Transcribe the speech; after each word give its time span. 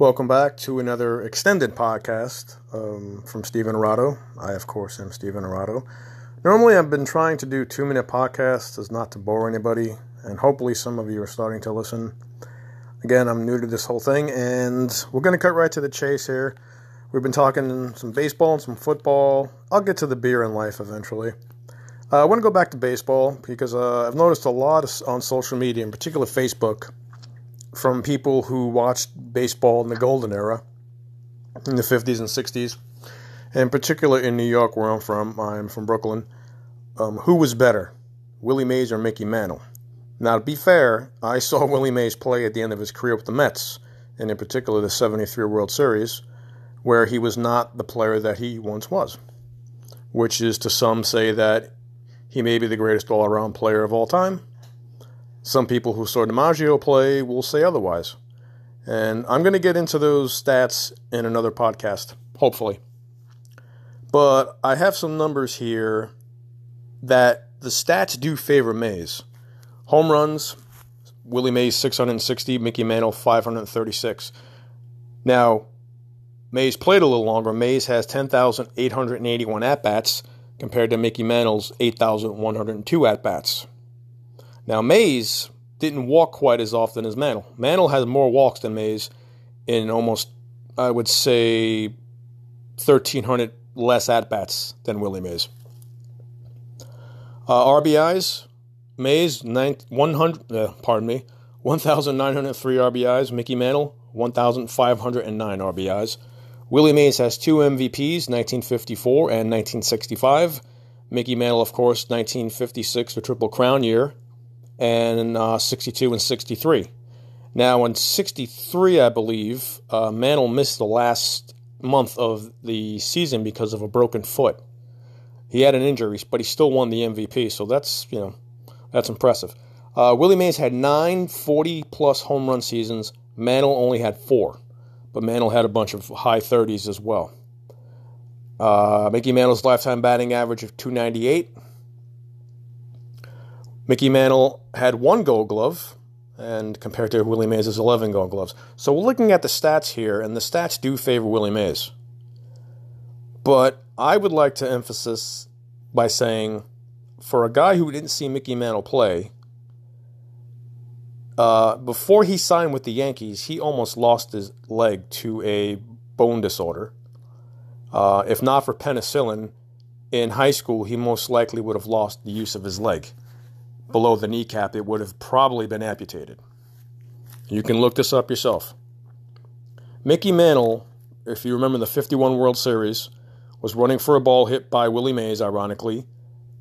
Welcome 0.00 0.28
back 0.28 0.56
to 0.56 0.78
another 0.78 1.20
extended 1.20 1.74
podcast 1.74 2.56
um, 2.72 3.22
from 3.26 3.44
Stephen 3.44 3.76
Arado. 3.76 4.16
I, 4.40 4.54
of 4.54 4.66
course, 4.66 4.98
am 4.98 5.12
Stephen 5.12 5.44
Arado. 5.44 5.84
Normally, 6.42 6.74
I've 6.74 6.88
been 6.88 7.04
trying 7.04 7.36
to 7.36 7.44
do 7.44 7.66
two 7.66 7.84
minute 7.84 8.08
podcasts 8.08 8.78
as 8.78 8.90
not 8.90 9.12
to 9.12 9.18
bore 9.18 9.46
anybody, 9.46 9.96
and 10.24 10.38
hopefully, 10.38 10.74
some 10.74 10.98
of 10.98 11.10
you 11.10 11.20
are 11.20 11.26
starting 11.26 11.60
to 11.60 11.72
listen. 11.72 12.14
Again, 13.04 13.28
I'm 13.28 13.44
new 13.44 13.60
to 13.60 13.66
this 13.66 13.84
whole 13.84 14.00
thing, 14.00 14.30
and 14.30 14.90
we're 15.12 15.20
going 15.20 15.34
to 15.34 15.38
cut 15.38 15.52
right 15.52 15.70
to 15.72 15.82
the 15.82 15.90
chase 15.90 16.26
here. 16.26 16.56
We've 17.12 17.22
been 17.22 17.30
talking 17.30 17.94
some 17.94 18.12
baseball 18.12 18.54
and 18.54 18.62
some 18.62 18.76
football. 18.76 19.52
I'll 19.70 19.82
get 19.82 19.98
to 19.98 20.06
the 20.06 20.16
beer 20.16 20.42
in 20.42 20.54
life 20.54 20.80
eventually. 20.80 21.32
Uh, 22.10 22.22
I 22.22 22.24
want 22.24 22.38
to 22.38 22.42
go 22.42 22.50
back 22.50 22.70
to 22.70 22.78
baseball 22.78 23.38
because 23.46 23.74
uh, 23.74 24.08
I've 24.08 24.14
noticed 24.14 24.46
a 24.46 24.50
lot 24.50 24.82
of, 24.82 25.06
on 25.06 25.20
social 25.20 25.58
media, 25.58 25.84
in 25.84 25.90
particular 25.90 26.24
Facebook, 26.24 26.90
from 27.74 28.02
people 28.02 28.42
who 28.42 28.68
watched 28.68 29.32
baseball 29.32 29.82
in 29.82 29.88
the 29.88 29.96
golden 29.96 30.32
era 30.32 30.62
in 31.66 31.76
the 31.76 31.82
50s 31.82 32.18
and 32.18 32.28
60s, 32.28 32.76
and 33.52 33.62
in 33.62 33.70
particular 33.70 34.20
in 34.20 34.36
New 34.36 34.48
York, 34.48 34.76
where 34.76 34.90
I'm 34.90 35.00
from. 35.00 35.38
I'm 35.38 35.68
from 35.68 35.86
Brooklyn. 35.86 36.26
Um, 36.96 37.18
who 37.18 37.36
was 37.36 37.54
better, 37.54 37.92
Willie 38.40 38.64
Mays 38.64 38.92
or 38.92 38.98
Mickey 38.98 39.24
Mantle? 39.24 39.62
Now, 40.18 40.38
to 40.38 40.44
be 40.44 40.54
fair, 40.54 41.10
I 41.22 41.38
saw 41.40 41.64
Willie 41.64 41.90
Mays 41.90 42.16
play 42.16 42.44
at 42.44 42.54
the 42.54 42.62
end 42.62 42.72
of 42.72 42.78
his 42.78 42.92
career 42.92 43.16
with 43.16 43.26
the 43.26 43.32
Mets, 43.32 43.78
and 44.18 44.30
in 44.30 44.36
particular 44.36 44.80
the 44.80 44.90
73 44.90 45.44
World 45.46 45.70
Series, 45.70 46.22
where 46.82 47.06
he 47.06 47.18
was 47.18 47.36
not 47.36 47.76
the 47.76 47.84
player 47.84 48.18
that 48.20 48.38
he 48.38 48.58
once 48.58 48.90
was, 48.90 49.18
which 50.12 50.40
is 50.40 50.58
to 50.58 50.70
some 50.70 51.04
say 51.04 51.32
that 51.32 51.74
he 52.28 52.42
may 52.42 52.58
be 52.58 52.66
the 52.66 52.76
greatest 52.76 53.10
all 53.10 53.24
around 53.24 53.54
player 53.54 53.82
of 53.82 53.92
all 53.92 54.06
time. 54.06 54.40
Some 55.42 55.66
people 55.66 55.94
who 55.94 56.06
saw 56.06 56.26
DiMaggio 56.26 56.80
play 56.80 57.22
will 57.22 57.42
say 57.42 57.62
otherwise. 57.62 58.16
And 58.86 59.24
I'm 59.28 59.42
going 59.42 59.52
to 59.52 59.58
get 59.58 59.76
into 59.76 59.98
those 59.98 60.40
stats 60.40 60.92
in 61.12 61.24
another 61.24 61.50
podcast, 61.50 62.14
hopefully. 62.38 62.80
But 64.12 64.58
I 64.64 64.74
have 64.74 64.96
some 64.96 65.16
numbers 65.16 65.56
here 65.56 66.10
that 67.02 67.48
the 67.60 67.68
stats 67.68 68.18
do 68.18 68.36
favor 68.36 68.74
Mays. 68.74 69.22
Home 69.86 70.10
runs, 70.10 70.56
Willie 71.24 71.50
Mays 71.50 71.76
660, 71.76 72.58
Mickey 72.58 72.84
Mantle 72.84 73.12
536. 73.12 74.32
Now, 75.24 75.66
Mays 76.52 76.76
played 76.76 77.02
a 77.02 77.06
little 77.06 77.24
longer. 77.24 77.52
Mays 77.52 77.86
has 77.86 78.06
10,881 78.06 79.62
at 79.62 79.82
bats 79.82 80.22
compared 80.58 80.90
to 80.90 80.96
Mickey 80.96 81.22
Mantle's 81.22 81.72
8,102 81.78 83.06
at 83.06 83.22
bats. 83.22 83.66
Now, 84.66 84.82
Mays 84.82 85.50
didn't 85.78 86.06
walk 86.06 86.32
quite 86.32 86.60
as 86.60 86.74
often 86.74 87.06
as 87.06 87.16
Mantle. 87.16 87.46
Mantle 87.56 87.88
has 87.88 88.06
more 88.06 88.30
walks 88.30 88.60
than 88.60 88.74
Mays 88.74 89.10
in 89.66 89.90
almost, 89.90 90.28
I 90.76 90.90
would 90.90 91.08
say, 91.08 91.88
1,300 92.84 93.52
less 93.74 94.08
at 94.08 94.30
bats 94.30 94.74
than 94.84 95.00
Willie 95.00 95.20
Mays. 95.20 95.48
Uh, 97.48 97.64
RBIs, 97.66 98.46
Mays, 98.96 99.42
100, 99.42 100.52
uh, 100.52 100.72
pardon 100.82 101.06
me, 101.06 101.24
1,903 101.62 102.76
RBIs. 102.76 103.32
Mickey 103.32 103.54
Mantle, 103.54 103.96
1,509 104.12 105.58
RBIs. 105.58 106.16
Willie 106.68 106.92
Mays 106.92 107.18
has 107.18 107.36
two 107.36 107.56
MVPs, 107.56 108.28
1954 108.28 109.30
and 109.30 109.50
1965. 109.50 110.60
Mickey 111.10 111.34
Mantle, 111.34 111.60
of 111.60 111.72
course, 111.72 112.08
1956, 112.08 113.14
the 113.14 113.20
Triple 113.20 113.48
Crown 113.48 113.82
year, 113.82 114.14
and 114.80 115.36
uh, 115.36 115.58
62 115.58 116.10
and 116.12 116.20
63. 116.20 116.88
Now, 117.54 117.84
in 117.84 117.94
63, 117.94 119.00
I 119.00 119.08
believe, 119.08 119.80
uh, 119.90 120.10
Mantle 120.10 120.48
missed 120.48 120.78
the 120.78 120.86
last 120.86 121.54
month 121.80 122.18
of 122.18 122.52
the 122.64 122.98
season 122.98 123.44
because 123.44 123.72
of 123.72 123.82
a 123.82 123.88
broken 123.88 124.22
foot. 124.22 124.60
He 125.48 125.62
had 125.62 125.76
an 125.76 125.82
injury, 125.82 126.18
but 126.30 126.40
he 126.40 126.44
still 126.44 126.72
won 126.72 126.90
the 126.90 127.02
MVP, 127.02 127.52
so 127.52 127.66
that's, 127.66 128.06
you 128.10 128.18
know, 128.18 128.34
that's 128.92 129.08
impressive. 129.08 129.54
Uh, 129.94 130.16
Willie 130.18 130.36
Mays 130.36 130.56
had 130.56 130.72
nine 130.72 131.28
40 131.28 131.84
plus 131.90 132.22
home 132.22 132.48
run 132.48 132.62
seasons. 132.62 133.12
Mantle 133.36 133.74
only 133.74 133.98
had 133.98 134.16
four 134.16 134.60
but 135.12 135.22
Mantle 135.22 135.50
had 135.50 135.64
a 135.64 135.68
bunch 135.68 135.94
of 135.94 136.08
high 136.08 136.40
30s 136.40 136.88
as 136.88 137.00
well. 137.00 137.32
Uh, 138.58 139.08
Mickey 139.12 139.32
Mantle's 139.32 139.64
lifetime 139.64 140.02
batting 140.02 140.32
average 140.32 140.62
of 140.62 140.76
298. 140.76 141.56
Mickey 143.86 144.08
Mantle 144.08 144.64
had 144.74 144.96
one 144.96 145.24
gold 145.24 145.48
glove, 145.48 145.96
and 146.36 146.80
compared 146.80 147.10
to 147.10 147.22
Willie 147.22 147.46
Mays' 147.46 147.78
11 147.78 148.12
gold 148.12 148.30
gloves. 148.30 148.54
So 148.76 148.92
we're 148.92 149.02
looking 149.02 149.30
at 149.30 149.42
the 149.42 149.48
stats 149.48 149.92
here, 149.92 150.20
and 150.20 150.34
the 150.34 150.40
stats 150.40 150.80
do 150.80 150.96
favor 150.96 151.26
Willie 151.26 151.50
Mays. 151.50 151.90
But 153.44 153.82
I 153.98 154.16
would 154.16 154.32
like 154.32 154.54
to 154.56 154.70
emphasize 154.70 155.48
by 155.92 156.06
saying 156.06 156.64
for 157.20 157.44
a 157.44 157.52
guy 157.52 157.76
who 157.76 157.92
didn't 157.92 158.10
see 158.10 158.28
Mickey 158.28 158.54
Mantle 158.54 158.82
play, 158.82 159.32
uh, 161.36 161.76
before 161.76 162.24
he 162.24 162.36
signed 162.36 162.72
with 162.72 162.84
the 162.84 162.92
Yankees, 162.92 163.44
he 163.44 163.60
almost 163.60 163.96
lost 163.96 164.32
his 164.32 164.52
leg 164.68 165.08
to 165.10 165.42
a 165.42 165.76
bone 166.16 166.40
disorder. 166.40 166.92
Uh, 167.92 168.22
if 168.26 168.42
not 168.42 168.60
for 168.60 168.74
penicillin, 168.74 169.50
in 170.12 170.30
high 170.30 170.50
school, 170.50 170.84
he 170.84 170.96
most 170.96 171.30
likely 171.30 171.60
would 171.60 171.76
have 171.76 171.86
lost 171.86 172.24
the 172.24 172.30
use 172.30 172.54
of 172.54 172.64
his 172.64 172.80
leg. 172.80 173.08
Below 173.92 174.16
the 174.16 174.28
kneecap, 174.28 174.76
it 174.76 174.86
would 174.86 175.00
have 175.00 175.18
probably 175.18 175.66
been 175.66 175.82
amputated. 175.82 176.38
You 177.48 177.62
can 177.62 177.80
look 177.80 177.94
this 177.96 178.12
up 178.12 178.30
yourself. 178.30 178.74
Mickey 180.04 180.32
Mantle, 180.32 180.86
if 181.26 181.44
you 181.44 181.54
remember 181.54 181.78
the 181.78 181.86
51 181.86 182.38
World 182.38 182.56
Series, 182.56 183.10
was 183.60 183.74
running 183.74 183.98
for 183.98 184.16
a 184.16 184.20
ball 184.20 184.46
hit 184.46 184.70
by 184.70 184.88
Willie 184.88 185.12
Mays, 185.12 185.42
ironically, 185.42 186.06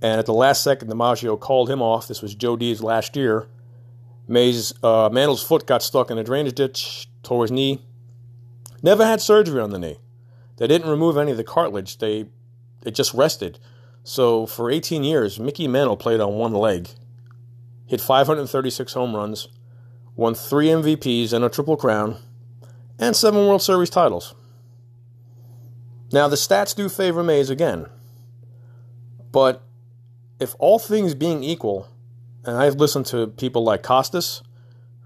and 0.02 0.20
at 0.20 0.26
the 0.26 0.34
last 0.34 0.64
second, 0.64 0.90
DiMaggio 0.90 1.40
called 1.40 1.70
him 1.70 1.82
off. 1.82 2.08
This 2.08 2.22
was 2.22 2.36
Joe 2.36 2.56
D's 2.56 2.82
last 2.82 3.16
year 3.16 3.48
Mays, 4.30 4.76
uh, 4.84 5.10
Mantle's 5.12 5.42
foot 5.42 5.66
got 5.66 5.82
stuck 5.82 6.12
in 6.12 6.20
a 6.20 6.24
drainage 6.24 6.54
ditch, 6.54 7.10
tore 7.24 7.46
his 7.46 7.52
knee. 7.52 7.82
Never 8.84 9.04
had 9.04 9.22
surgery 9.22 9.60
on 9.60 9.72
the 9.72 9.80
knee. 9.80 9.98
They 10.58 10.68
didn't 10.68 10.90
remove 10.90 11.18
any 11.18 11.32
of 11.32 11.38
the 11.38 11.44
cartilage. 11.44 11.98
They 11.98 12.28
it 12.86 12.92
just 12.92 13.14
rested. 13.16 13.58
So 14.04 14.46
for 14.46 14.70
18 14.70 15.04
years, 15.04 15.40
Mickey 15.40 15.68
Mantle 15.68 15.98
played 15.98 16.20
on 16.20 16.36
one 16.36 16.54
leg, 16.54 16.90
hit 17.90 18.00
536 18.00 18.94
home 18.94 19.16
runs, 19.16 19.48
won 20.16 20.36
three 20.36 20.68
MVPs 20.68 21.34
and 21.34 21.44
a 21.44 21.50
Triple 21.50 21.76
Crown, 21.76 22.18
and 23.00 23.16
seven 23.16 23.48
World 23.48 23.64
Series 23.64 23.90
titles. 23.90 24.36
Now 26.12 26.28
the 26.28 26.36
stats 26.36 26.76
do 26.76 26.88
favor 26.88 27.24
Mays 27.24 27.50
again, 27.50 27.88
but 29.32 29.64
if 30.40 30.56
all 30.60 30.78
things 30.78 31.16
being 31.16 31.44
equal, 31.44 31.88
and 32.46 32.58
I've 32.58 32.76
listened 32.76 33.08
to 33.08 33.26
people 33.26 33.64
like 33.64 33.82
Costas, 33.82 34.44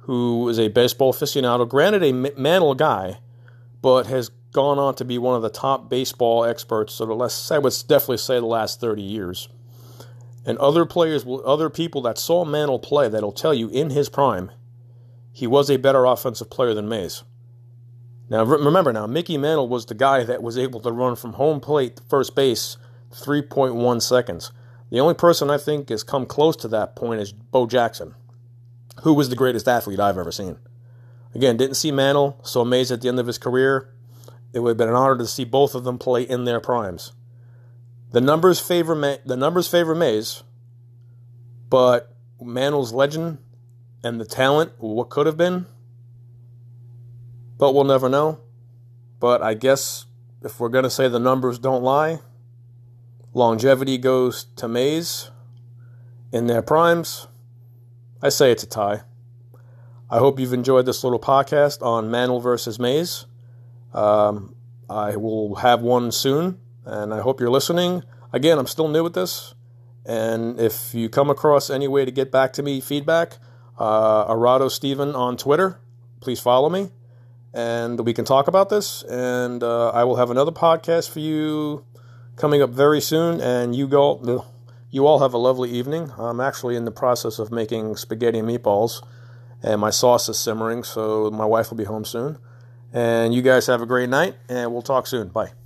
who 0.01 0.49
is 0.49 0.59
a 0.59 0.67
baseball 0.67 1.13
aficionado, 1.13 1.67
granted 1.67 2.03
a 2.03 2.11
Mantle 2.11 2.75
guy, 2.75 3.19
but 3.81 4.07
has 4.07 4.29
gone 4.51 4.77
on 4.77 4.93
to 4.95 5.05
be 5.05 5.17
one 5.17 5.37
of 5.37 5.41
the 5.41 5.49
top 5.49 5.89
baseball 5.89 6.43
experts 6.43 6.93
so 6.95 7.05
the 7.05 7.13
last, 7.13 7.49
I 7.49 7.59
would 7.59 7.73
definitely 7.87 8.17
say 8.17 8.35
the 8.35 8.45
last 8.45 8.81
30 8.81 9.01
years. 9.01 9.47
And 10.45 10.57
other 10.57 10.85
players, 10.85 11.25
other 11.45 11.69
people 11.69 12.01
that 12.01 12.17
saw 12.17 12.43
Mantle 12.43 12.79
play 12.79 13.07
that'll 13.07 13.31
tell 13.31 13.53
you 13.53 13.69
in 13.69 13.91
his 13.91 14.09
prime, 14.09 14.51
he 15.31 15.47
was 15.47 15.69
a 15.69 15.77
better 15.77 16.05
offensive 16.05 16.49
player 16.49 16.73
than 16.73 16.89
Mays. 16.89 17.23
Now 18.29 18.43
remember 18.43 18.91
now, 18.91 19.07
Mickey 19.07 19.37
Mantle 19.37 19.69
was 19.69 19.85
the 19.85 19.93
guy 19.93 20.23
that 20.23 20.43
was 20.43 20.57
able 20.57 20.79
to 20.81 20.91
run 20.91 21.15
from 21.15 21.33
home 21.33 21.59
plate 21.59 21.97
to 21.97 22.03
first 22.03 22.35
base 22.35 22.77
3.1 23.11 24.01
seconds. 24.01 24.51
The 24.89 24.99
only 24.99 25.13
person 25.13 25.49
I 25.49 25.57
think 25.57 25.89
has 25.89 26.03
come 26.03 26.25
close 26.25 26.55
to 26.57 26.67
that 26.69 26.95
point 26.95 27.21
is 27.21 27.31
Bo 27.33 27.65
Jackson, 27.65 28.15
who 29.01 29.13
was 29.13 29.29
the 29.29 29.35
greatest 29.35 29.67
athlete 29.67 29.99
I've 29.99 30.17
ever 30.17 30.31
seen. 30.31 30.57
Again, 31.33 31.57
didn't 31.57 31.77
see 31.77 31.91
Mantle, 31.91 32.39
saw 32.43 32.63
Mays 32.63 32.91
at 32.91 33.01
the 33.01 33.09
end 33.09 33.19
of 33.19 33.27
his 33.27 33.37
career. 33.37 33.89
It 34.53 34.59
would 34.59 34.69
have 34.69 34.77
been 34.77 34.89
an 34.89 34.95
honor 34.95 35.17
to 35.17 35.25
see 35.25 35.45
both 35.45 35.73
of 35.73 35.83
them 35.83 35.97
play 35.97 36.21
in 36.21 36.43
their 36.43 36.59
primes. 36.59 37.11
The 38.13 38.21
numbers 38.21 38.59
favor 38.59 38.93
Ma- 38.93 39.17
the 39.25 39.35
numbers 39.35 39.67
favor 39.67 39.95
Mays, 39.95 40.43
but 41.69 42.15
Mantle's 42.39 42.93
legend 42.93 43.39
and 44.03 44.21
the 44.21 44.25
talent, 44.25 44.71
what 44.77 45.09
could 45.09 45.25
have 45.25 45.35
been, 45.35 45.65
but 47.57 47.73
we'll 47.73 47.85
never 47.85 48.07
know. 48.07 48.39
But 49.19 49.41
I 49.41 49.55
guess 49.55 50.05
if 50.43 50.59
we're 50.59 50.69
to 50.83 50.91
say 50.91 51.07
the 51.07 51.19
numbers 51.19 51.57
don't 51.57 51.81
lie, 51.81 52.19
Longevity 53.33 53.97
goes 53.97 54.43
to 54.57 54.67
Mays 54.67 55.31
in 56.31 56.45
their 56.45 56.61
primes. 56.61 57.27
I 58.21 58.29
say 58.29 58.51
it's 58.51 58.61
a 58.61 58.67
tie. 58.67 59.01
I 60.07 60.19
hope 60.19 60.39
you've 60.39 60.53
enjoyed 60.53 60.85
this 60.85 61.03
little 61.03 61.19
podcast 61.19 61.81
on 61.81 62.11
Mantle 62.11 62.39
versus 62.39 62.77
Mays. 62.77 63.25
Um, 63.91 64.53
I 64.87 65.15
will 65.15 65.55
have 65.55 65.81
one 65.81 66.11
soon, 66.11 66.59
and 66.85 67.13
I 67.13 67.21
hope 67.21 67.39
you're 67.39 67.49
listening. 67.49 68.03
Again, 68.31 68.57
I'm 68.57 68.67
still 68.67 68.87
new 68.87 69.05
at 69.05 69.13
this, 69.13 69.53
and 70.05 70.59
if 70.59 70.93
you 70.93 71.09
come 71.09 71.29
across 71.29 71.69
any 71.69 71.87
way 71.87 72.05
to 72.05 72.11
get 72.11 72.31
back 72.31 72.53
to 72.53 72.63
me 72.63 72.81
feedback, 72.81 73.37
uh, 73.79 74.25
Arado 74.27 74.67
Steven 74.69 75.15
on 75.15 75.37
Twitter, 75.37 75.79
please 76.19 76.39
follow 76.39 76.69
me. 76.69 76.89
and 77.53 77.99
we 78.05 78.13
can 78.13 78.25
talk 78.25 78.47
about 78.47 78.69
this. 78.69 79.03
And 79.03 79.61
uh, 79.63 79.89
I 79.89 80.03
will 80.03 80.15
have 80.15 80.31
another 80.31 80.51
podcast 80.51 81.09
for 81.11 81.19
you 81.19 81.85
coming 82.35 82.61
up 82.61 82.71
very 82.71 83.01
soon. 83.01 83.39
And 83.41 83.75
you 83.75 83.87
go, 83.87 84.45
you 84.89 85.05
all 85.05 85.19
have 85.19 85.33
a 85.33 85.37
lovely 85.37 85.69
evening. 85.71 86.11
I'm 86.17 86.39
actually 86.39 86.75
in 86.75 86.85
the 86.85 86.91
process 86.91 87.39
of 87.39 87.51
making 87.51 87.95
spaghetti 87.97 88.39
and 88.39 88.47
meatballs, 88.47 89.03
and 89.61 89.79
my 89.79 89.89
sauce 89.91 90.29
is 90.29 90.37
simmering, 90.39 90.83
so 90.83 91.29
my 91.31 91.45
wife 91.45 91.69
will 91.69 91.77
be 91.77 91.85
home 91.85 92.05
soon. 92.05 92.37
And 92.91 93.33
you 93.33 93.41
guys 93.41 93.67
have 93.67 93.81
a 93.81 93.85
great 93.87 94.09
night, 94.09 94.35
and 94.49 94.71
we'll 94.71 94.81
talk 94.83 95.07
soon. 95.07 95.29
Bye. 95.29 95.62